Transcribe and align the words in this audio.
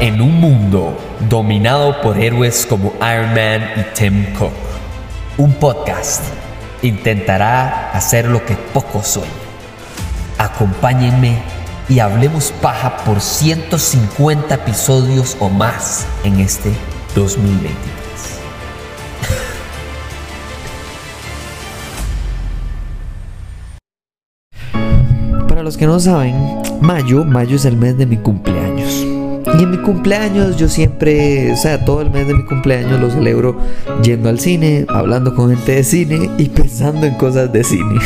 En 0.00 0.20
un 0.20 0.40
mundo 0.40 0.98
dominado 1.30 2.02
por 2.02 2.18
héroes 2.18 2.66
como 2.66 2.92
Iron 2.96 3.32
Man 3.32 3.62
y 3.76 3.94
Tim 3.94 4.24
Cook, 4.34 4.52
un 5.38 5.52
podcast 5.54 6.24
intentará 6.82 7.92
hacer 7.92 8.26
lo 8.26 8.44
que 8.44 8.56
pocos 8.56 9.06
sueñan. 9.06 9.30
Acompáñenme 10.36 11.38
y 11.88 12.00
hablemos 12.00 12.52
paja 12.60 12.96
por 13.04 13.20
150 13.20 14.54
episodios 14.54 15.36
o 15.38 15.48
más 15.48 16.06
en 16.24 16.40
este 16.40 16.72
2023. 17.14 17.78
Para 25.48 25.62
los 25.62 25.76
que 25.76 25.86
no 25.86 26.00
saben, 26.00 26.60
mayo, 26.80 27.24
mayo 27.24 27.54
es 27.54 27.64
el 27.64 27.76
mes 27.76 27.96
de 27.96 28.06
mi 28.06 28.16
cumpleaños. 28.16 28.63
Y 29.58 29.62
en 29.62 29.70
mi 29.70 29.78
cumpleaños 29.78 30.56
yo 30.56 30.68
siempre, 30.68 31.52
o 31.52 31.56
sea, 31.56 31.84
todo 31.84 32.00
el 32.00 32.10
mes 32.10 32.26
de 32.26 32.34
mi 32.34 32.44
cumpleaños 32.44 33.00
lo 33.00 33.08
celebro 33.08 33.56
yendo 34.02 34.28
al 34.28 34.40
cine, 34.40 34.84
hablando 34.88 35.32
con 35.34 35.50
gente 35.50 35.76
de 35.76 35.84
cine 35.84 36.28
y 36.38 36.48
pensando 36.48 37.06
en 37.06 37.14
cosas 37.14 37.52
de 37.52 37.62
cine. 37.62 38.00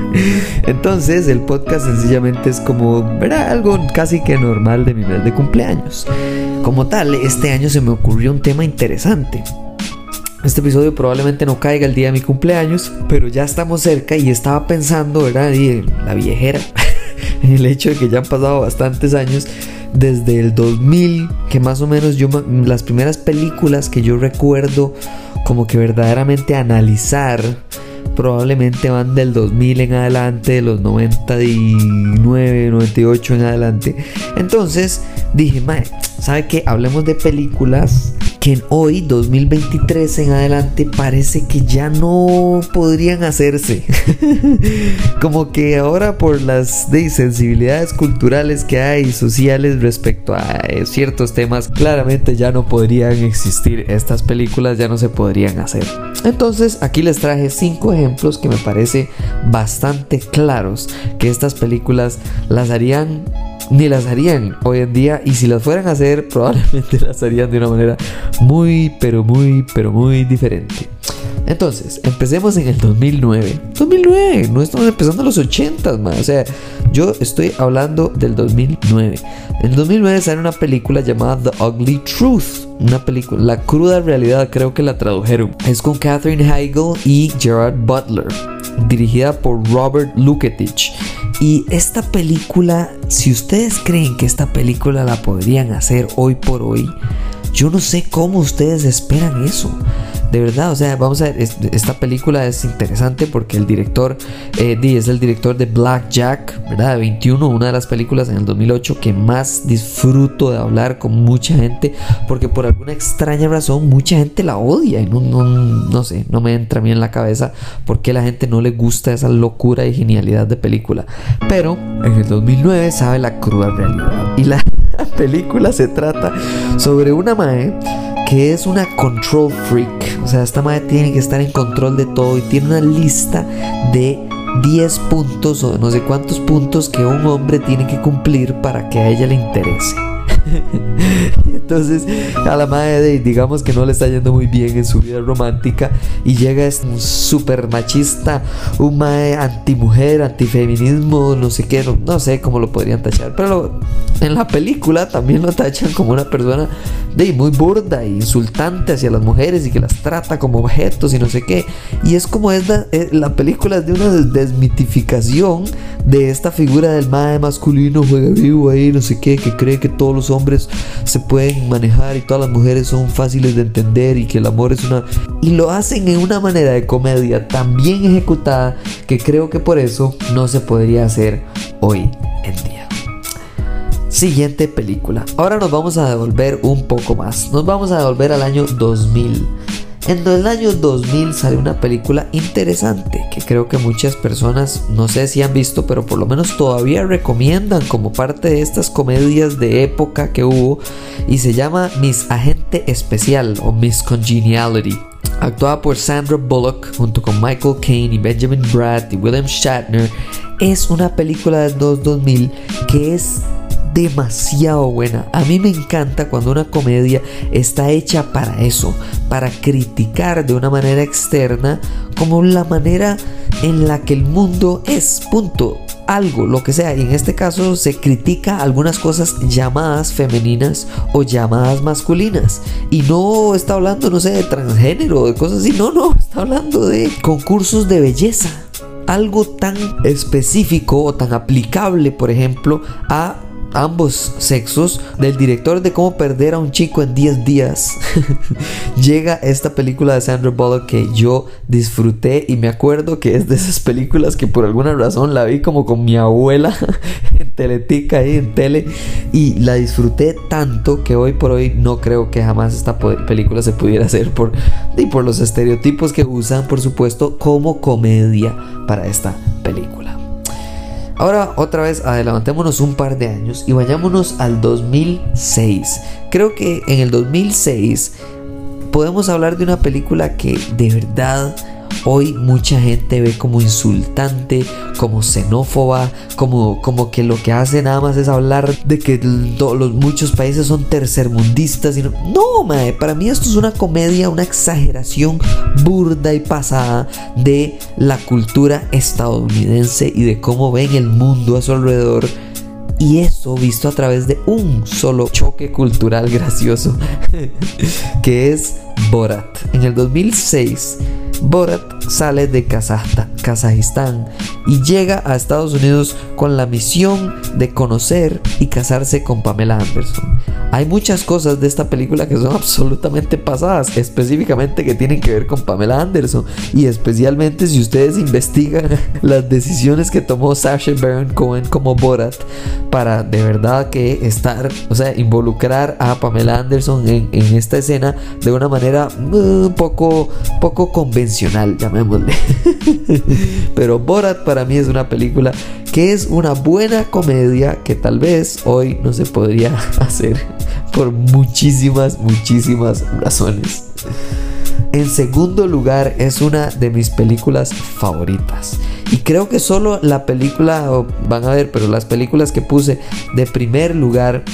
Entonces 0.66 1.26
el 1.26 1.40
podcast 1.40 1.86
sencillamente 1.86 2.48
es 2.50 2.60
como, 2.60 3.02
¿verdad? 3.18 3.50
Algo 3.50 3.78
casi 3.92 4.22
que 4.22 4.38
normal 4.38 4.84
de 4.84 4.94
mi 4.94 5.04
mes 5.04 5.24
de 5.24 5.34
cumpleaños. 5.34 6.06
Como 6.62 6.86
tal, 6.86 7.14
este 7.16 7.50
año 7.50 7.68
se 7.68 7.80
me 7.80 7.90
ocurrió 7.90 8.30
un 8.30 8.40
tema 8.40 8.64
interesante. 8.64 9.42
Este 10.44 10.60
episodio 10.60 10.94
probablemente 10.94 11.44
no 11.44 11.58
caiga 11.58 11.86
el 11.86 11.94
día 11.94 12.06
de 12.06 12.12
mi 12.12 12.20
cumpleaños, 12.20 12.92
pero 13.08 13.26
ya 13.26 13.42
estamos 13.42 13.80
cerca 13.80 14.16
y 14.16 14.30
estaba 14.30 14.68
pensando, 14.68 15.24
¿verdad? 15.24 15.50
Y 15.52 15.82
la 16.04 16.14
viejera, 16.14 16.60
el 17.42 17.66
hecho 17.66 17.88
de 17.88 17.96
que 17.96 18.08
ya 18.08 18.18
han 18.18 18.26
pasado 18.26 18.60
bastantes 18.60 19.14
años 19.14 19.48
desde 19.94 20.40
el 20.40 20.54
2000, 20.54 21.28
que 21.48 21.60
más 21.60 21.80
o 21.80 21.86
menos 21.86 22.16
yo 22.16 22.28
las 22.64 22.82
primeras 22.82 23.16
películas 23.16 23.88
que 23.88 24.02
yo 24.02 24.16
recuerdo 24.16 24.94
como 25.44 25.66
que 25.66 25.78
verdaderamente 25.78 26.54
analizar 26.56 27.42
probablemente 28.14 28.90
van 28.90 29.14
del 29.14 29.32
2000 29.32 29.80
en 29.80 29.92
adelante, 29.94 30.52
de 30.52 30.62
los 30.62 30.80
99, 30.80 32.70
98 32.70 33.34
en 33.34 33.42
adelante. 33.42 33.96
Entonces 34.36 35.02
dije, 35.32 35.60
mae, 35.60 35.84
¿sabe 36.20 36.46
qué? 36.46 36.62
Hablemos 36.66 37.04
de 37.04 37.14
películas 37.14 38.14
que 38.44 38.62
hoy, 38.68 39.00
2023 39.00 40.18
en 40.18 40.32
adelante, 40.32 40.86
parece 40.94 41.46
que 41.46 41.62
ya 41.62 41.88
no 41.88 42.60
podrían 42.74 43.24
hacerse. 43.24 43.84
Como 45.22 45.50
que 45.50 45.78
ahora 45.78 46.18
por 46.18 46.42
las 46.42 46.90
de, 46.90 47.08
sensibilidades 47.08 47.94
culturales 47.94 48.64
que 48.64 48.82
hay, 48.82 49.12
sociales 49.12 49.80
respecto 49.80 50.34
a 50.34 50.60
eh, 50.68 50.84
ciertos 50.84 51.32
temas, 51.32 51.68
claramente 51.68 52.36
ya 52.36 52.52
no 52.52 52.66
podrían 52.66 53.24
existir 53.24 53.86
estas 53.88 54.22
películas, 54.22 54.76
ya 54.76 54.88
no 54.88 54.98
se 54.98 55.08
podrían 55.08 55.58
hacer. 55.58 55.86
Entonces 56.22 56.82
aquí 56.82 57.00
les 57.00 57.20
traje 57.20 57.48
cinco 57.48 57.94
ejemplos 57.94 58.36
que 58.36 58.50
me 58.50 58.58
parece 58.58 59.08
bastante 59.50 60.18
claros 60.18 60.90
que 61.18 61.30
estas 61.30 61.54
películas 61.54 62.18
las 62.50 62.68
harían 62.68 63.24
ni 63.70 63.88
las 63.88 64.06
harían 64.06 64.56
hoy 64.64 64.80
en 64.80 64.92
día 64.92 65.22
y 65.24 65.34
si 65.34 65.46
las 65.46 65.62
fueran 65.62 65.86
a 65.88 65.92
hacer 65.92 66.28
probablemente 66.32 67.00
las 67.00 67.22
harían 67.22 67.50
de 67.50 67.58
una 67.58 67.68
manera 67.68 67.96
muy 68.40 68.92
pero 69.00 69.24
muy 69.24 69.64
pero 69.74 69.92
muy 69.92 70.24
diferente. 70.24 70.88
Entonces, 71.46 72.00
empecemos 72.04 72.56
en 72.56 72.68
el 72.68 72.78
2009. 72.78 73.60
2009, 73.78 74.48
no 74.50 74.62
estamos 74.62 74.88
empezando 74.88 75.22
los 75.22 75.36
80, 75.36 75.98
más. 75.98 76.18
O 76.18 76.24
sea, 76.24 76.44
yo 76.92 77.12
estoy 77.20 77.52
hablando 77.58 78.08
del 78.08 78.34
2009. 78.34 79.18
En 79.60 79.70
el 79.70 79.76
2009 79.76 80.20
sale 80.22 80.40
una 80.40 80.52
película 80.52 81.00
llamada 81.00 81.50
The 81.50 81.62
Ugly 81.62 81.98
Truth. 82.04 82.66
Una 82.80 83.04
película, 83.04 83.42
La 83.42 83.60
cruda 83.60 84.00
realidad, 84.00 84.48
creo 84.50 84.72
que 84.72 84.82
la 84.82 84.96
tradujeron. 84.96 85.54
Es 85.66 85.82
con 85.82 85.98
Katherine 85.98 86.44
Heigl 86.44 86.94
y 87.04 87.30
Gerard 87.38 87.76
Butler. 87.76 88.28
Dirigida 88.88 89.32
por 89.32 89.68
Robert 89.70 90.16
Luketich. 90.16 90.92
Y 91.46 91.66
esta 91.68 92.00
película, 92.00 92.90
si 93.08 93.30
ustedes 93.30 93.78
creen 93.78 94.16
que 94.16 94.24
esta 94.24 94.50
película 94.54 95.04
la 95.04 95.20
podrían 95.20 95.72
hacer 95.72 96.08
hoy 96.16 96.36
por 96.36 96.62
hoy, 96.62 96.88
yo 97.52 97.68
no 97.68 97.80
sé 97.80 98.02
cómo 98.08 98.38
ustedes 98.38 98.84
esperan 98.84 99.44
eso. 99.44 99.70
De 100.30 100.40
verdad, 100.40 100.72
o 100.72 100.76
sea, 100.76 100.96
vamos 100.96 101.22
a 101.22 101.26
ver, 101.26 101.36
esta 101.40 101.94
película 101.94 102.44
es 102.46 102.64
interesante 102.64 103.26
porque 103.26 103.56
el 103.56 103.66
director 103.66 104.16
eh, 104.58 104.76
es 104.82 105.06
el 105.08 105.20
director 105.20 105.56
de 105.56 105.66
Black 105.66 106.08
Jack, 106.10 106.60
¿verdad? 106.68 106.94
De 106.94 107.00
21, 107.00 107.48
una 107.48 107.66
de 107.66 107.72
las 107.72 107.86
películas 107.86 108.28
en 108.28 108.38
el 108.38 108.44
2008 108.44 108.98
que 109.00 109.12
más 109.12 109.66
disfruto 109.66 110.50
de 110.50 110.58
hablar 110.58 110.98
con 110.98 111.12
mucha 111.24 111.54
gente 111.54 111.94
porque 112.26 112.48
por 112.48 112.66
alguna 112.66 112.92
extraña 112.92 113.48
razón 113.48 113.88
mucha 113.88 114.16
gente 114.16 114.42
la 114.42 114.56
odia 114.56 115.00
y 115.00 115.06
no, 115.06 115.20
no, 115.20 115.44
no 115.44 116.04
sé, 116.04 116.26
no 116.28 116.40
me 116.40 116.54
entra 116.54 116.80
a 116.80 116.82
mí 116.82 116.90
en 116.90 117.00
la 117.00 117.10
cabeza 117.10 117.52
por 117.86 118.00
qué 118.00 118.12
la 118.12 118.22
gente 118.22 118.46
no 118.46 118.60
le 118.60 118.70
gusta 118.70 119.12
esa 119.12 119.28
locura 119.28 119.86
y 119.86 119.94
genialidad 119.94 120.46
de 120.46 120.56
película. 120.56 121.06
Pero 121.48 121.78
en 122.04 122.12
el 122.12 122.28
2009 122.28 122.90
sabe 122.90 123.18
la 123.18 123.38
cruda 123.40 123.70
realidad 123.70 124.36
y 124.36 124.44
la 124.44 124.62
película 125.16 125.72
se 125.72 125.88
trata 125.88 126.32
sobre 126.78 127.12
una 127.12 127.34
mae 127.34 127.72
que 128.28 128.52
es 128.52 128.66
una 128.66 128.86
control 128.96 129.52
freak. 129.52 130.20
O 130.22 130.28
sea, 130.28 130.42
esta 130.42 130.62
madre 130.62 130.80
tiene 130.80 131.12
que 131.12 131.18
estar 131.18 131.40
en 131.40 131.52
control 131.52 131.96
de 131.96 132.06
todo 132.06 132.38
y 132.38 132.42
tiene 132.42 132.66
una 132.68 132.80
lista 132.80 133.46
de 133.92 134.18
10 134.62 134.98
puntos 135.10 135.64
o 135.64 135.78
no 135.78 135.90
sé 135.90 136.02
cuántos 136.02 136.40
puntos 136.40 136.88
que 136.88 137.04
un 137.04 137.26
hombre 137.26 137.58
tiene 137.58 137.86
que 137.86 138.00
cumplir 138.00 138.54
para 138.60 138.88
que 138.88 138.98
a 138.98 139.08
ella 139.08 139.26
le 139.26 139.34
interese. 139.34 139.96
Entonces 141.64 142.04
a 142.36 142.56
la 142.56 142.66
madre 142.66 143.20
digamos 143.20 143.62
que 143.62 143.72
no 143.72 143.86
le 143.86 143.92
está 143.92 144.06
yendo 144.06 144.34
muy 144.34 144.46
bien 144.46 144.76
en 144.76 144.84
su 144.84 145.00
vida 145.00 145.20
romántica 145.20 145.90
y 146.22 146.36
llega 146.36 146.68
un 146.84 147.00
super 147.00 147.68
machista, 147.68 148.42
un 148.78 148.98
mae 148.98 149.34
antimujer, 149.34 150.20
antifeminismo, 150.20 151.34
no 151.34 151.48
sé 151.48 151.66
qué, 151.66 151.82
no, 152.04 152.20
sé 152.20 152.42
cómo 152.42 152.58
lo 152.58 152.70
podrían 152.70 153.02
tachar, 153.02 153.34
pero 153.34 153.80
en 154.20 154.34
la 154.34 154.46
película 154.46 155.08
también 155.08 155.40
lo 155.40 155.52
tachan 155.52 155.90
como 155.94 156.12
una 156.12 156.28
persona 156.28 156.68
de 157.16 157.32
muy 157.32 157.50
burda 157.50 158.02
e 158.02 158.08
insultante 158.08 158.92
hacia 158.92 159.10
las 159.10 159.22
mujeres 159.22 159.66
y 159.66 159.70
que 159.70 159.80
las 159.80 159.94
trata 160.02 160.38
como 160.38 160.58
objetos 160.58 161.14
y 161.14 161.18
no 161.18 161.28
sé 161.28 161.42
qué. 161.42 161.64
Y 162.02 162.16
es 162.16 162.26
como 162.26 162.52
es 162.52 162.68
la, 162.68 162.86
eh, 162.92 163.08
la 163.12 163.36
película 163.36 163.76
es 163.76 163.86
de 163.86 163.92
una 163.92 164.10
desmitificación 164.10 165.64
de 166.04 166.28
esta 166.28 166.50
figura 166.50 166.92
del 166.92 167.08
mae 167.08 167.38
masculino 167.38 168.04
juega 168.08 168.28
vivo 168.30 168.68
ahí, 168.68 168.92
no 168.92 169.00
sé 169.00 169.18
qué, 169.20 169.36
que 169.36 169.56
cree 169.56 169.80
que 169.80 169.88
todos 169.88 170.14
los 170.14 170.30
hombres 170.30 170.68
se 171.04 171.20
pueden 171.20 171.53
manejar 171.62 172.16
y 172.16 172.20
todas 172.20 172.42
las 172.42 172.50
mujeres 172.50 172.88
son 172.88 173.08
fáciles 173.08 173.54
de 173.56 173.62
entender 173.62 174.16
y 174.16 174.26
que 174.26 174.38
el 174.38 174.46
amor 174.46 174.72
es 174.72 174.84
una... 174.84 175.04
Y 175.42 175.50
lo 175.50 175.70
hacen 175.70 176.08
en 176.08 176.18
una 176.18 176.40
manera 176.40 176.72
de 176.72 176.86
comedia 176.86 177.48
tan 177.48 177.76
bien 177.76 178.04
ejecutada 178.04 178.76
que 179.06 179.18
creo 179.18 179.50
que 179.50 179.60
por 179.60 179.78
eso 179.78 180.16
no 180.32 180.48
se 180.48 180.60
podría 180.60 181.04
hacer 181.04 181.42
hoy 181.80 182.10
en 182.44 182.54
día. 182.64 182.88
Siguiente 184.08 184.68
película. 184.68 185.24
Ahora 185.36 185.58
nos 185.58 185.70
vamos 185.70 185.98
a 185.98 186.08
devolver 186.08 186.60
un 186.62 186.86
poco 186.86 187.16
más. 187.16 187.50
Nos 187.52 187.66
vamos 187.66 187.90
a 187.90 187.98
devolver 187.98 188.32
al 188.32 188.42
año 188.42 188.64
2000. 188.64 189.46
En 190.06 190.26
el 190.28 190.46
año 190.46 190.70
2000 190.70 191.32
sale 191.32 191.56
una 191.56 191.80
película 191.80 192.28
interesante 192.32 193.24
que 193.32 193.40
creo 193.40 193.68
que 193.68 193.78
muchas 193.78 194.16
personas, 194.16 194.84
no 194.90 195.08
sé 195.08 195.26
si 195.28 195.40
han 195.40 195.54
visto, 195.54 195.86
pero 195.86 196.04
por 196.04 196.18
lo 196.18 196.26
menos 196.26 196.58
todavía 196.58 197.04
recomiendan 197.04 197.82
como 197.86 198.12
parte 198.12 198.50
de 198.50 198.60
estas 198.60 198.90
comedias 198.90 199.58
de 199.58 199.82
época 199.82 200.30
que 200.30 200.44
hubo 200.44 200.78
y 201.26 201.38
se 201.38 201.54
llama 201.54 201.90
Miss 202.02 202.26
Agente 202.28 202.84
Especial 202.86 203.54
o 203.62 203.72
Miss 203.72 204.02
Congeniality. 204.02 204.94
Actuada 205.40 205.80
por 205.80 205.96
Sandra 205.96 206.36
Bullock 206.36 206.94
junto 206.96 207.22
con 207.22 207.40
Michael 207.40 207.76
Caine 207.80 208.14
y 208.14 208.18
Benjamin 208.18 208.62
Bratt 208.74 209.10
y 209.10 209.16
William 209.16 209.46
Shatner, 209.46 210.10
es 210.60 210.90
una 210.90 211.16
película 211.16 211.60
del 211.60 211.78
2000 211.78 212.52
que 212.88 213.14
es 213.14 213.40
demasiado 213.94 214.90
buena. 214.90 215.26
A 215.32 215.44
mí 215.44 215.60
me 215.60 215.70
encanta 215.70 216.28
cuando 216.28 216.50
una 216.50 216.64
comedia 216.64 217.22
está 217.52 217.90
hecha 217.90 218.32
para 218.32 218.60
eso, 218.60 218.94
para 219.28 219.50
criticar 219.50 220.44
de 220.44 220.54
una 220.54 220.68
manera 220.68 221.02
externa 221.02 221.80
como 222.18 222.42
la 222.42 222.64
manera 222.64 223.16
en 223.62 223.86
la 223.88 224.00
que 224.00 224.14
el 224.14 224.24
mundo 224.24 224.82
es, 224.86 225.22
punto. 225.30 225.78
Algo, 226.06 226.46
lo 226.46 226.62
que 226.62 226.74
sea, 226.74 226.94
y 226.94 227.00
en 227.00 227.12
este 227.12 227.34
caso 227.34 227.76
se 227.76 227.96
critica 227.98 228.58
algunas 228.58 228.98
cosas 228.98 229.36
llamadas 229.48 230.12
femeninas 230.12 230.86
o 231.14 231.22
llamadas 231.22 231.80
masculinas. 231.80 232.60
Y 232.90 233.00
no 233.02 233.54
está 233.54 233.74
hablando, 233.74 234.10
no 234.10 234.20
sé, 234.20 234.32
de 234.32 234.42
transgénero, 234.42 235.24
de 235.24 235.34
cosas 235.34 235.60
así, 235.60 235.72
no, 235.72 235.92
no, 235.92 236.14
está 236.14 236.42
hablando 236.42 236.86
de 236.86 237.10
concursos 237.22 237.88
de 237.88 238.00
belleza 238.02 238.50
algo 239.06 239.44
tan 239.44 239.76
específico 240.04 241.02
o 241.04 241.14
tan 241.14 241.32
aplicable, 241.32 242.10
por 242.10 242.30
ejemplo, 242.30 242.82
a 243.08 243.36
ambos 243.74 244.34
sexos, 244.38 245.00
del 245.18 245.36
director 245.36 245.82
de 245.82 245.92
cómo 245.92 246.16
perder 246.16 246.54
a 246.54 246.58
un 246.58 246.70
chico 246.70 247.02
en 247.02 247.14
10 247.14 247.44
días, 247.44 247.92
llega 248.96 249.34
esta 249.34 249.74
película 249.74 250.14
de 250.14 250.20
Sandra 250.20 250.50
Bullock 250.50 250.86
que 250.86 251.08
yo 251.12 251.46
disfruté 251.68 252.46
y 252.48 252.56
me 252.56 252.68
acuerdo 252.68 253.18
que 253.18 253.34
es 253.36 253.48
de 253.48 253.56
esas 253.56 253.80
películas 253.80 254.36
que 254.36 254.46
por 254.46 254.64
alguna 254.64 254.94
razón 254.94 255.34
la 255.34 255.44
vi 255.44 255.60
como 255.60 255.84
con 255.84 256.04
mi 256.04 256.16
abuela 256.16 256.74
en 257.38 257.50
Teletica 257.52 258.18
ahí 258.18 258.36
en 258.36 258.54
tele 258.54 258.86
y 259.32 259.58
la 259.58 259.74
disfruté 259.74 260.36
tanto 260.48 261.02
que 261.02 261.16
hoy 261.16 261.32
por 261.32 261.50
hoy 261.50 261.74
no 261.76 262.00
creo 262.00 262.30
que 262.30 262.42
jamás 262.42 262.74
esta 262.74 262.98
película 262.98 263.62
se 263.62 263.72
pudiera 263.72 264.06
hacer 264.06 264.30
por, 264.30 264.52
y 264.96 265.06
por 265.06 265.24
los 265.24 265.40
estereotipos 265.40 266.12
que 266.12 266.24
usan 266.24 266.68
por 266.68 266.80
supuesto 266.80 267.38
como 267.38 267.80
comedia 267.80 268.56
para 268.86 269.06
esta 269.06 269.34
película. 269.62 270.23
Ahora 271.16 271.52
otra 271.56 271.82
vez 271.82 272.04
adelantémonos 272.04 272.80
un 272.80 272.94
par 272.94 273.18
de 273.18 273.28
años 273.28 273.64
y 273.66 273.72
vayámonos 273.72 274.40
al 274.40 274.60
2006. 274.60 276.00
Creo 276.30 276.54
que 276.54 276.82
en 276.88 277.00
el 277.00 277.10
2006 277.10 278.14
podemos 278.90 279.28
hablar 279.28 279.56
de 279.56 279.64
una 279.64 279.78
película 279.78 280.36
que 280.36 280.58
de 280.76 280.88
verdad 280.88 281.54
hoy 282.04 282.32
mucha 282.32 282.80
gente 282.80 283.20
ve 283.20 283.36
como 283.36 283.60
insultante, 283.60 284.64
como 284.98 285.22
xenófoba, 285.22 286.10
como, 286.36 286.80
como 286.82 287.10
que 287.10 287.22
lo 287.22 287.36
que 287.36 287.52
hace 287.52 287.82
nada 287.82 288.00
más 288.00 288.16
es 288.16 288.28
hablar 288.28 288.74
de 288.84 288.98
que 288.98 289.18
los 289.22 289.92
muchos 289.92 290.32
países 290.32 290.66
son 290.66 290.84
tercermundistas. 290.84 291.96
Y 291.96 292.02
no, 292.02 292.12
no 292.32 292.64
mae, 292.64 292.92
para 292.92 293.14
mí 293.14 293.28
esto 293.28 293.48
es 293.48 293.56
una 293.56 293.72
comedia, 293.72 294.28
una 294.28 294.42
exageración 294.42 295.38
burda 295.82 296.34
y 296.34 296.40
pasada 296.40 297.08
de 297.36 297.78
la 297.96 298.18
cultura 298.18 298.88
estadounidense 298.92 300.12
y 300.14 300.24
de 300.24 300.40
cómo 300.40 300.72
ven 300.72 300.94
el 300.94 301.06
mundo 301.06 301.56
a 301.56 301.62
su 301.62 301.72
alrededor. 301.72 302.26
Y 302.98 303.18
eso 303.18 303.54
visto 303.56 303.88
a 303.88 303.92
través 303.92 304.26
de 304.28 304.38
un 304.46 304.86
solo 304.86 305.28
choque 305.28 305.72
cultural 305.72 306.30
gracioso, 306.30 306.96
que 308.22 308.52
es 308.52 308.76
Borat. 309.10 309.44
En 309.72 309.82
el 309.82 309.94
2006 309.94 310.98
Borat 311.44 312.02
sale 312.08 312.46
de 312.46 312.64
Kazajistán 313.44 314.24
y 314.66 314.82
llega 314.82 315.22
a 315.24 315.36
Estados 315.36 315.74
Unidos 315.74 316.16
con 316.34 316.56
la 316.56 316.66
misión 316.66 317.34
de 317.56 317.72
conocer 317.72 318.40
y 318.58 318.66
casarse 318.66 319.22
con 319.22 319.42
Pamela 319.42 319.78
Anderson. 319.78 320.40
Hay 320.72 320.86
muchas 320.86 321.22
cosas 321.22 321.60
de 321.60 321.68
esta 321.68 321.88
película 321.88 322.26
que 322.26 322.36
son 322.36 322.52
absolutamente 322.56 323.38
pasadas, 323.38 323.96
específicamente 323.96 324.84
que 324.84 324.94
tienen 324.94 325.20
que 325.20 325.32
ver 325.32 325.46
con 325.46 325.60
Pamela 325.60 326.00
Anderson 326.00 326.44
y 326.72 326.86
especialmente 326.86 327.66
si 327.66 327.80
ustedes 327.80 328.18
investigan 328.18 328.88
las 329.22 329.48
decisiones 329.48 330.10
que 330.10 330.22
tomó 330.22 330.54
Sacha 330.54 330.92
Baron 331.00 331.32
Cohen 331.34 331.66
como 331.66 331.94
Borat 331.94 332.34
para 332.90 333.22
de 333.22 333.42
verdad 333.42 333.90
que 333.90 334.26
estar, 334.26 334.68
o 334.88 334.94
sea, 334.94 335.14
involucrar 335.16 335.96
a 336.00 336.14
Pamela 336.16 336.58
Anderson 336.58 337.06
en, 337.06 337.28
en 337.32 337.56
esta 337.56 337.78
escena 337.78 338.16
de 338.40 338.50
una 338.50 338.68
manera 338.68 339.08
un 339.18 339.66
uh, 339.66 339.74
poco, 339.74 340.30
poco 340.60 340.90
convencional, 340.90 341.76
llamémosle. 341.76 342.32
Pero 343.74 343.98
Borat 343.98 344.44
para 344.44 344.64
mí 344.64 344.76
es 344.76 344.88
una 344.88 345.08
película 345.08 345.52
que 345.92 346.12
es 346.12 346.26
una 346.28 346.52
buena 346.52 347.04
comedia 347.04 347.78
que 347.84 347.94
tal 347.94 348.18
vez 348.18 348.60
hoy 348.64 348.98
no 349.02 349.12
se 349.12 349.26
podría 349.26 349.76
hacer 350.00 350.36
por 350.92 351.12
muchísimas, 351.12 352.18
muchísimas 352.18 353.04
razones. 353.20 353.84
En 354.92 355.08
segundo 355.10 355.66
lugar, 355.66 356.14
es 356.18 356.40
una 356.40 356.68
de 356.68 356.88
mis 356.88 357.10
películas 357.10 357.74
favoritas. 357.74 358.78
Y 359.10 359.18
creo 359.18 359.48
que 359.48 359.58
solo 359.58 359.98
la 360.02 360.24
película, 360.24 360.88
van 361.28 361.44
a 361.44 361.50
ver, 361.50 361.72
pero 361.72 361.88
las 361.88 362.04
películas 362.04 362.52
que 362.52 362.62
puse 362.62 363.00
de 363.34 363.46
primer 363.46 363.96
lugar 363.96 364.44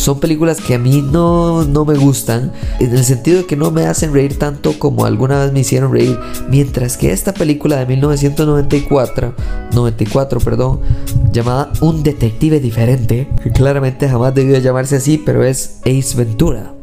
son 0.00 0.18
películas 0.18 0.62
que 0.62 0.74
a 0.74 0.78
mí 0.78 1.02
no, 1.02 1.66
no 1.66 1.84
me 1.84 1.94
gustan, 1.94 2.52
en 2.78 2.96
el 2.96 3.04
sentido 3.04 3.38
de 3.38 3.46
que 3.46 3.54
no 3.54 3.70
me 3.70 3.84
hacen 3.84 4.14
reír 4.14 4.38
tanto 4.38 4.78
como 4.78 5.04
alguna 5.04 5.44
vez 5.44 5.52
me 5.52 5.60
hicieron 5.60 5.92
reír, 5.92 6.18
mientras 6.48 6.96
que 6.96 7.12
esta 7.12 7.34
película 7.34 7.76
de 7.76 7.84
1994, 7.84 9.34
94, 9.74 10.40
perdón, 10.40 10.80
llamada 11.32 11.70
Un 11.82 12.02
detective 12.02 12.60
diferente, 12.60 13.28
que 13.42 13.50
claramente 13.50 14.08
jamás 14.08 14.34
debió 14.34 14.58
llamarse 14.58 14.96
así, 14.96 15.18
pero 15.18 15.44
es 15.44 15.80
Ace 15.82 16.16
Ventura. 16.16 16.74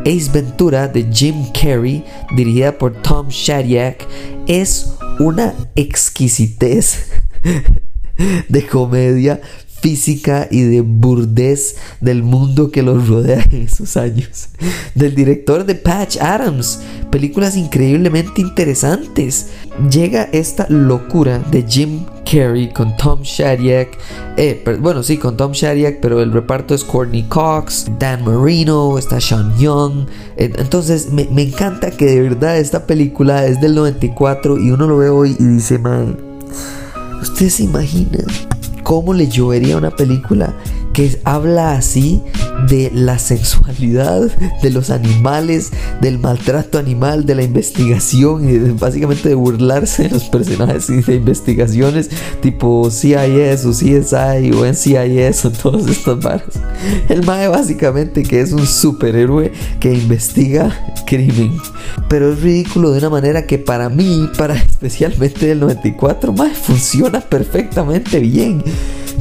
Ace 0.00 0.30
Ventura 0.32 0.88
de 0.88 1.08
Jim 1.12 1.52
Carrey, 1.52 2.04
dirigida 2.34 2.76
por 2.76 2.92
Tom 3.02 3.28
Shadyac, 3.28 4.04
es 4.48 4.94
una 5.20 5.54
exquisitez 5.76 7.06
de 8.48 8.66
comedia 8.66 9.40
física 9.84 10.48
y 10.50 10.62
de 10.62 10.80
burdez 10.80 11.76
del 12.00 12.22
mundo 12.22 12.70
que 12.70 12.82
los 12.82 13.06
rodea 13.06 13.46
en 13.50 13.64
esos 13.64 13.98
años. 13.98 14.48
Del 14.94 15.14
director 15.14 15.66
de 15.66 15.74
Patch 15.74 16.16
Adams, 16.22 16.80
películas 17.10 17.54
increíblemente 17.54 18.40
interesantes. 18.40 19.48
Llega 19.90 20.30
esta 20.32 20.66
locura 20.70 21.38
de 21.50 21.66
Jim 21.68 22.06
Carrey 22.24 22.72
con 22.72 22.96
Tom 22.96 23.20
Shadyac, 23.24 23.98
eh, 24.38 24.64
bueno 24.80 25.02
sí 25.02 25.18
con 25.18 25.36
Tom 25.36 25.52
Shadyac, 25.52 26.00
pero 26.00 26.22
el 26.22 26.32
reparto 26.32 26.74
es 26.74 26.82
Courtney 26.82 27.24
Cox, 27.24 27.84
Dan 27.98 28.24
Marino, 28.24 28.96
está 28.96 29.20
Sean 29.20 29.54
Young. 29.58 30.06
Entonces 30.38 31.12
me, 31.12 31.28
me 31.30 31.42
encanta 31.42 31.90
que 31.90 32.06
de 32.06 32.22
verdad 32.22 32.56
esta 32.56 32.86
película 32.86 33.44
es 33.44 33.60
del 33.60 33.74
94 33.74 34.56
y 34.56 34.70
uno 34.70 34.86
lo 34.86 34.96
ve 34.96 35.10
hoy 35.10 35.36
y 35.38 35.44
dice, 35.44 35.78
man, 35.78 36.16
¿usted 37.20 37.50
se 37.50 37.64
imagina 37.64 38.24
cómo 38.84 39.14
le 39.14 39.26
llovería 39.26 39.76
una 39.76 39.90
película 39.90 40.54
que 40.94 41.20
habla 41.24 41.76
así 41.76 42.22
de 42.68 42.90
la 42.94 43.18
sexualidad 43.18 44.30
de 44.62 44.70
los 44.70 44.90
animales, 44.90 45.70
del 46.00 46.18
maltrato 46.18 46.78
animal, 46.78 47.26
de 47.26 47.34
la 47.34 47.42
investigación 47.42 48.48
y 48.48 48.56
básicamente 48.72 49.28
de 49.28 49.34
burlarse 49.34 50.04
de 50.04 50.10
los 50.10 50.24
personajes 50.24 50.88
y 50.88 51.02
de 51.02 51.16
investigaciones 51.16 52.10
tipo 52.40 52.90
CIS 52.90 53.64
o 53.66 53.72
CSI 53.72 54.52
o 54.52 54.64
NCIS 54.64 55.44
o 55.44 55.50
todas 55.50 55.86
estas 55.88 56.20
barras. 56.20 56.54
El 57.08 57.24
Mae 57.24 57.48
básicamente 57.48 58.22
que 58.22 58.40
es 58.40 58.52
un 58.52 58.66
superhéroe 58.66 59.52
que 59.80 59.92
investiga 59.92 60.72
crimen. 61.06 61.58
Pero 62.08 62.32
es 62.32 62.40
ridículo 62.40 62.92
de 62.92 62.98
una 62.98 63.10
manera 63.10 63.46
que 63.46 63.58
para 63.58 63.88
mí, 63.88 64.30
para 64.38 64.54
especialmente 64.54 65.46
del 65.46 65.60
94, 65.60 66.32
Mae 66.32 66.54
funciona 66.54 67.20
perfectamente 67.20 68.20
bien. 68.20 68.62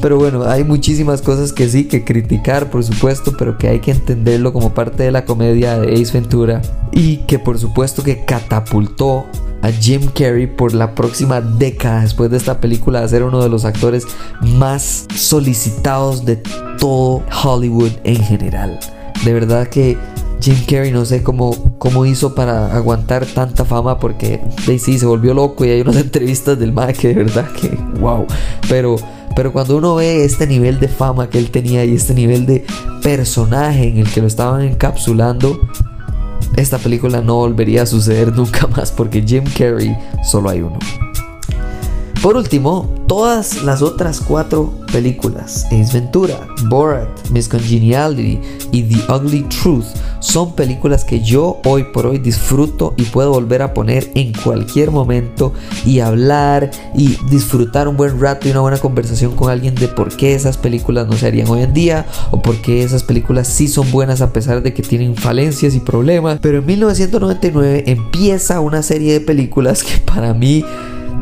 Pero 0.01 0.17
bueno, 0.17 0.43
hay 0.43 0.63
muchísimas 0.63 1.21
cosas 1.21 1.53
que 1.53 1.69
sí 1.69 1.85
que 1.85 2.03
criticar, 2.03 2.69
por 2.69 2.83
supuesto, 2.83 3.33
pero 3.37 3.57
que 3.57 3.67
hay 3.67 3.79
que 3.79 3.91
entenderlo 3.91 4.53
como 4.53 4.73
parte 4.73 5.03
de 5.03 5.11
la 5.11 5.25
comedia 5.25 5.79
de 5.79 5.93
Ace 5.93 6.13
Ventura 6.13 6.61
y 6.91 7.17
que 7.17 7.39
por 7.39 7.57
supuesto 7.57 8.03
que 8.03 8.25
catapultó 8.25 9.25
a 9.61 9.71
Jim 9.71 10.07
Carrey 10.13 10.45
por 10.45 10.73
la 10.73 10.93
próxima 10.93 11.39
década 11.39 12.01
después 12.01 12.29
de 12.29 12.37
esta 12.37 12.59
película 12.59 13.01
a 13.01 13.07
ser 13.07 13.23
uno 13.23 13.41
de 13.41 13.49
los 13.49 13.63
actores 13.63 14.05
más 14.41 15.07
solicitados 15.15 16.25
de 16.25 16.35
todo 16.77 17.23
Hollywood 17.43 17.91
en 18.03 18.17
general. 18.17 18.77
De 19.23 19.33
verdad 19.33 19.67
que 19.67 19.97
Jim 20.41 20.57
Carrey 20.69 20.91
no 20.91 21.05
sé 21.05 21.23
cómo, 21.23 21.77
cómo 21.77 22.05
hizo 22.05 22.35
para 22.35 22.75
aguantar 22.75 23.25
tanta 23.25 23.63
fama 23.63 23.97
porque 23.97 24.41
sí, 24.65 24.99
se 24.99 25.05
volvió 25.05 25.33
loco 25.33 25.63
y 25.63 25.69
hay 25.69 25.79
unas 25.79 25.95
entrevistas 25.97 26.59
del 26.59 26.73
Mac 26.73 26.97
que 26.97 27.07
de 27.09 27.13
verdad 27.13 27.49
que 27.53 27.69
wow. 28.01 28.27
Pero 28.67 28.97
pero 29.35 29.51
cuando 29.51 29.77
uno 29.77 29.95
ve 29.95 30.25
este 30.25 30.47
nivel 30.47 30.79
de 30.79 30.87
fama 30.87 31.29
que 31.29 31.39
él 31.39 31.51
tenía 31.51 31.83
y 31.85 31.95
este 31.95 32.13
nivel 32.13 32.45
de 32.45 32.65
personaje 33.01 33.87
en 33.87 33.97
el 33.97 34.09
que 34.09 34.21
lo 34.21 34.27
estaban 34.27 34.61
encapsulando, 34.61 35.59
esta 36.55 36.77
película 36.77 37.21
no 37.21 37.35
volvería 37.35 37.83
a 37.83 37.85
suceder 37.85 38.31
nunca 38.35 38.67
más 38.67 38.91
porque 38.91 39.21
Jim 39.21 39.43
Carrey 39.57 39.95
solo 40.23 40.49
hay 40.49 40.61
uno. 40.61 40.79
Por 42.21 42.37
último, 42.37 42.89
todas 43.05 43.63
las 43.63 43.81
otras 43.81 44.21
cuatro 44.21 44.73
películas, 44.93 45.65
Ace 45.65 45.91
Ventura, 45.91 46.47
Borat, 46.69 47.09
Miss 47.31 47.49
Congeniality 47.49 48.39
y 48.71 48.83
The 48.83 49.13
Ugly 49.13 49.43
Truth, 49.49 49.87
son 50.23 50.55
películas 50.55 51.03
que 51.03 51.19
yo 51.19 51.59
hoy 51.65 51.83
por 51.83 52.07
hoy 52.07 52.17
disfruto 52.17 52.93
y 52.95 53.03
puedo 53.03 53.31
volver 53.31 53.61
a 53.61 53.73
poner 53.73 54.09
en 54.15 54.31
cualquier 54.31 54.89
momento 54.89 55.53
y 55.85 55.99
hablar 55.99 56.71
y 56.95 57.17
disfrutar 57.29 57.89
un 57.89 57.97
buen 57.97 58.21
rato 58.21 58.47
y 58.47 58.51
una 58.51 58.61
buena 58.61 58.77
conversación 58.77 59.35
con 59.35 59.51
alguien 59.51 59.75
de 59.75 59.89
por 59.89 60.15
qué 60.15 60.33
esas 60.33 60.55
películas 60.55 61.07
no 61.07 61.17
se 61.17 61.27
harían 61.27 61.49
hoy 61.49 61.63
en 61.63 61.73
día 61.73 62.05
o 62.31 62.41
por 62.41 62.55
qué 62.61 62.83
esas 62.83 63.03
películas 63.03 63.49
sí 63.49 63.67
son 63.67 63.91
buenas 63.91 64.21
a 64.21 64.31
pesar 64.31 64.63
de 64.63 64.73
que 64.73 64.81
tienen 64.81 65.17
falencias 65.17 65.75
y 65.75 65.81
problemas. 65.81 66.39
Pero 66.41 66.59
en 66.59 66.67
1999 66.67 67.83
empieza 67.87 68.61
una 68.61 68.81
serie 68.81 69.11
de 69.11 69.19
películas 69.19 69.83
que 69.83 69.97
para 69.99 70.33
mí 70.33 70.63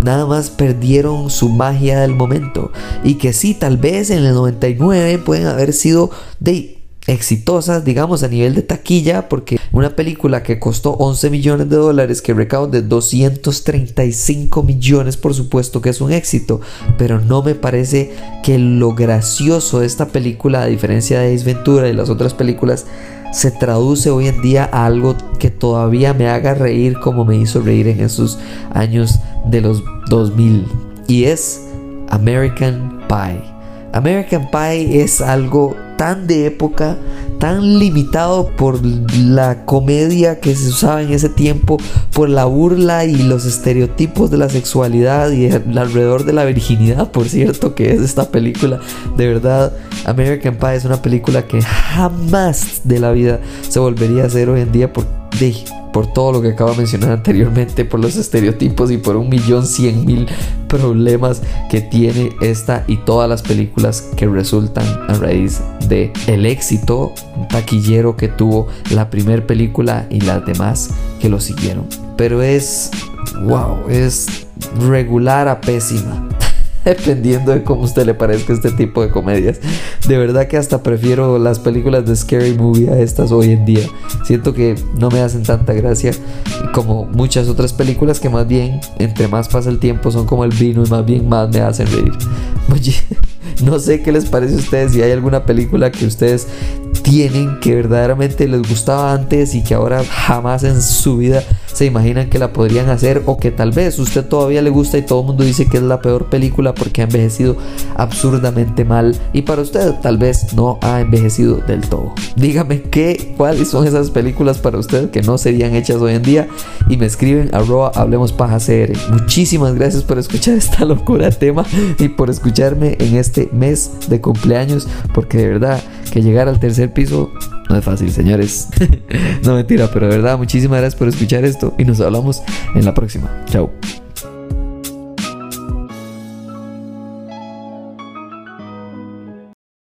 nada 0.03 0.27
más 0.27 0.51
perdieron 0.51 1.31
su 1.31 1.49
magia 1.49 2.01
del 2.01 2.13
momento 2.13 2.71
y 3.03 3.15
que 3.15 3.33
sí, 3.33 3.55
tal 3.55 3.77
vez 3.77 4.11
en 4.11 4.23
el 4.23 4.35
99 4.35 5.17
pueden 5.17 5.47
haber 5.47 5.73
sido 5.73 6.11
de 6.39 6.80
exitosas, 7.07 7.83
digamos, 7.83 8.23
a 8.23 8.27
nivel 8.27 8.55
de 8.55 8.61
taquilla, 8.61 9.27
porque 9.29 9.59
Una 9.71 9.95
película 9.95 10.43
que 10.43 10.59
costó 10.59 10.91
11 10.91 11.29
millones 11.29 11.69
de 11.69 11.77
dólares, 11.77 12.21
que 12.21 12.33
recaude 12.33 12.81
235 12.81 14.63
millones, 14.63 15.15
por 15.15 15.33
supuesto 15.33 15.81
que 15.81 15.89
es 15.89 16.01
un 16.01 16.11
éxito, 16.11 16.59
pero 16.97 17.21
no 17.21 17.41
me 17.41 17.55
parece 17.55 18.11
que 18.43 18.59
lo 18.59 18.93
gracioso 18.93 19.79
de 19.79 19.87
esta 19.87 20.09
película, 20.09 20.63
a 20.63 20.65
diferencia 20.65 21.21
de 21.21 21.33
Ace 21.33 21.45
Ventura 21.45 21.87
y 21.87 21.93
las 21.93 22.09
otras 22.09 22.33
películas, 22.33 22.85
se 23.31 23.49
traduce 23.49 24.09
hoy 24.09 24.27
en 24.27 24.41
día 24.41 24.69
a 24.71 24.85
algo 24.85 25.15
que 25.39 25.49
todavía 25.49 26.13
me 26.13 26.27
haga 26.27 26.53
reír 26.53 26.99
como 26.99 27.23
me 27.23 27.37
hizo 27.37 27.61
reír 27.61 27.87
en 27.87 28.01
esos 28.01 28.39
años 28.73 29.19
de 29.45 29.61
los 29.61 29.81
2000 30.09 30.67
y 31.07 31.23
es 31.25 31.61
American 32.09 33.05
Pie. 33.07 33.41
American 33.93 34.49
Pie 34.51 35.01
es 35.01 35.21
algo 35.21 35.75
tan 36.01 36.25
de 36.25 36.47
época, 36.47 36.97
tan 37.37 37.77
limitado 37.77 38.47
por 38.55 38.83
la 38.83 39.67
comedia 39.67 40.39
que 40.39 40.55
se 40.55 40.69
usaba 40.69 41.03
en 41.03 41.13
ese 41.13 41.29
tiempo, 41.29 41.77
por 42.11 42.27
la 42.27 42.45
burla 42.45 43.05
y 43.05 43.17
los 43.17 43.45
estereotipos 43.45 44.31
de 44.31 44.37
la 44.39 44.49
sexualidad 44.49 45.29
y 45.29 45.51
alrededor 45.51 46.25
de 46.25 46.33
la 46.33 46.43
virginidad, 46.45 47.11
por 47.11 47.29
cierto, 47.29 47.75
que 47.75 47.91
es 47.93 48.01
esta 48.01 48.31
película. 48.31 48.79
De 49.15 49.27
verdad, 49.27 49.73
American 50.05 50.55
Pie 50.55 50.73
es 50.73 50.85
una 50.85 51.03
película 51.03 51.45
que 51.45 51.61
jamás 51.61 52.81
de 52.83 52.99
la 52.99 53.11
vida 53.11 53.39
se 53.69 53.77
volvería 53.77 54.23
a 54.23 54.25
hacer 54.25 54.49
hoy 54.49 54.61
en 54.61 54.71
día 54.71 54.91
por 55.91 56.11
todo 56.11 56.31
lo 56.31 56.41
que 56.41 56.49
acabo 56.49 56.71
de 56.71 56.77
mencionar 56.77 57.11
anteriormente, 57.11 57.85
por 57.85 57.99
los 57.99 58.15
estereotipos 58.15 58.91
y 58.91 58.97
por 58.97 59.15
un 59.15 59.29
millón 59.29 59.65
cien 59.65 60.05
mil 60.05 60.27
problemas 60.67 61.41
que 61.69 61.81
tiene 61.81 62.31
esta 62.41 62.83
y 62.87 62.97
todas 62.97 63.29
las 63.29 63.41
películas 63.41 64.09
que 64.15 64.27
resultan 64.27 64.85
a 65.09 65.13
raíz 65.15 65.61
de 65.89 66.13
el 66.27 66.45
éxito 66.45 67.13
taquillero 67.49 68.15
que 68.15 68.29
tuvo 68.29 68.67
la 68.89 69.09
primera 69.09 69.45
película 69.45 70.07
y 70.09 70.21
las 70.21 70.45
demás 70.45 70.91
que 71.19 71.29
lo 71.29 71.39
siguieron. 71.39 71.87
Pero 72.15 72.41
es, 72.41 72.89
wow, 73.43 73.89
es 73.89 74.47
regular 74.79 75.47
a 75.47 75.59
pésima. 75.59 76.30
dependiendo 76.85 77.51
de 77.51 77.63
cómo 77.63 77.83
usted 77.83 78.05
le 78.05 78.13
parezca 78.13 78.53
este 78.53 78.71
tipo 78.71 79.01
de 79.01 79.09
comedias. 79.09 79.59
De 80.07 80.17
verdad 80.17 80.47
que 80.47 80.57
hasta 80.57 80.83
prefiero 80.83 81.37
las 81.39 81.59
películas 81.59 82.05
de 82.05 82.15
Scary 82.15 82.53
Movie 82.53 82.89
a 82.89 82.99
estas 82.99 83.31
hoy 83.31 83.51
en 83.51 83.65
día. 83.65 83.85
Siento 84.25 84.53
que 84.53 84.75
no 84.97 85.09
me 85.09 85.21
hacen 85.21 85.43
tanta 85.43 85.73
gracia 85.73 86.13
como 86.73 87.05
muchas 87.05 87.47
otras 87.47 87.73
películas 87.73 88.19
que 88.19 88.29
más 88.29 88.47
bien, 88.47 88.79
entre 88.99 89.27
más 89.27 89.49
pasa 89.49 89.69
el 89.69 89.79
tiempo, 89.79 90.11
son 90.11 90.25
como 90.25 90.43
el 90.43 90.51
vino 90.51 90.83
y 90.85 90.89
más 90.89 91.05
bien 91.05 91.27
más 91.27 91.49
me 91.49 91.61
hacen 91.61 91.87
reír. 91.87 92.11
Oye, 92.71 92.93
no 93.63 93.79
sé 93.79 94.01
qué 94.01 94.11
les 94.11 94.25
parece 94.25 94.55
a 94.55 94.57
ustedes, 94.57 94.93
si 94.93 95.01
hay 95.01 95.11
alguna 95.11 95.45
película 95.45 95.91
que 95.91 96.05
ustedes 96.05 96.47
tienen 97.03 97.59
que 97.59 97.75
verdaderamente 97.75 98.47
les 98.47 98.61
gustaba 98.67 99.13
antes 99.13 99.55
y 99.55 99.63
que 99.63 99.73
ahora 99.73 100.03
jamás 100.03 100.63
en 100.63 100.81
su 100.81 101.17
vida 101.17 101.43
se 101.73 101.85
imaginan 101.85 102.29
que 102.29 102.39
la 102.39 102.53
podrían 102.53 102.89
hacer 102.89 103.23
o 103.25 103.37
que 103.37 103.51
tal 103.51 103.71
vez 103.71 103.97
usted 103.97 104.25
todavía 104.25 104.61
le 104.61 104.69
gusta 104.69 104.97
y 104.97 105.03
todo 105.03 105.21
el 105.21 105.27
mundo 105.27 105.43
dice 105.43 105.67
que 105.67 105.77
es 105.77 105.83
la 105.83 106.01
peor 106.01 106.29
película 106.29 106.75
porque 106.75 107.01
ha 107.01 107.05
envejecido 107.05 107.57
absurdamente 107.95 108.85
mal 108.85 109.15
y 109.33 109.43
para 109.43 109.61
usted 109.61 109.93
tal 110.01 110.17
vez 110.17 110.53
no 110.53 110.77
ha 110.81 111.01
envejecido 111.01 111.57
del 111.57 111.81
todo. 111.81 112.13
Dígame 112.35 112.81
qué, 112.81 113.33
cuáles 113.37 113.69
son 113.69 113.87
esas 113.87 114.09
películas 114.09 114.57
para 114.57 114.77
usted 114.77 115.09
que 115.11 115.21
no 115.21 115.37
serían 115.37 115.75
hechas 115.75 115.97
hoy 115.97 116.13
en 116.13 116.23
día 116.23 116.47
y 116.89 116.97
me 116.97 117.05
escriben 117.05 117.49
arroba 117.53 117.91
hablemos 117.95 118.33
CR. 118.33 118.91
Muchísimas 119.11 119.75
gracias 119.75 120.03
por 120.03 120.19
escuchar 120.19 120.55
esta 120.55 120.85
locura 120.85 121.31
tema 121.31 121.65
y 121.99 122.09
por 122.09 122.29
escucharme 122.29 122.97
en 122.99 123.15
mes 123.51 123.91
de 124.07 124.21
cumpleaños 124.21 124.87
porque 125.13 125.37
de 125.37 125.47
verdad 125.47 125.81
que 126.11 126.21
llegar 126.21 126.47
al 126.47 126.59
tercer 126.59 126.93
piso 126.93 127.31
no 127.69 127.77
es 127.77 127.85
fácil, 127.85 128.11
señores. 128.11 128.67
no 129.43 129.55
mentira, 129.55 129.89
pero 129.91 130.07
de 130.07 130.17
verdad, 130.17 130.37
muchísimas 130.37 130.79
gracias 130.79 130.99
por 130.99 131.07
escuchar 131.07 131.45
esto 131.45 131.73
y 131.77 131.85
nos 131.85 132.01
hablamos 132.01 132.43
en 132.75 132.85
la 132.85 132.93
próxima. 132.93 133.29
Chao. 133.49 133.71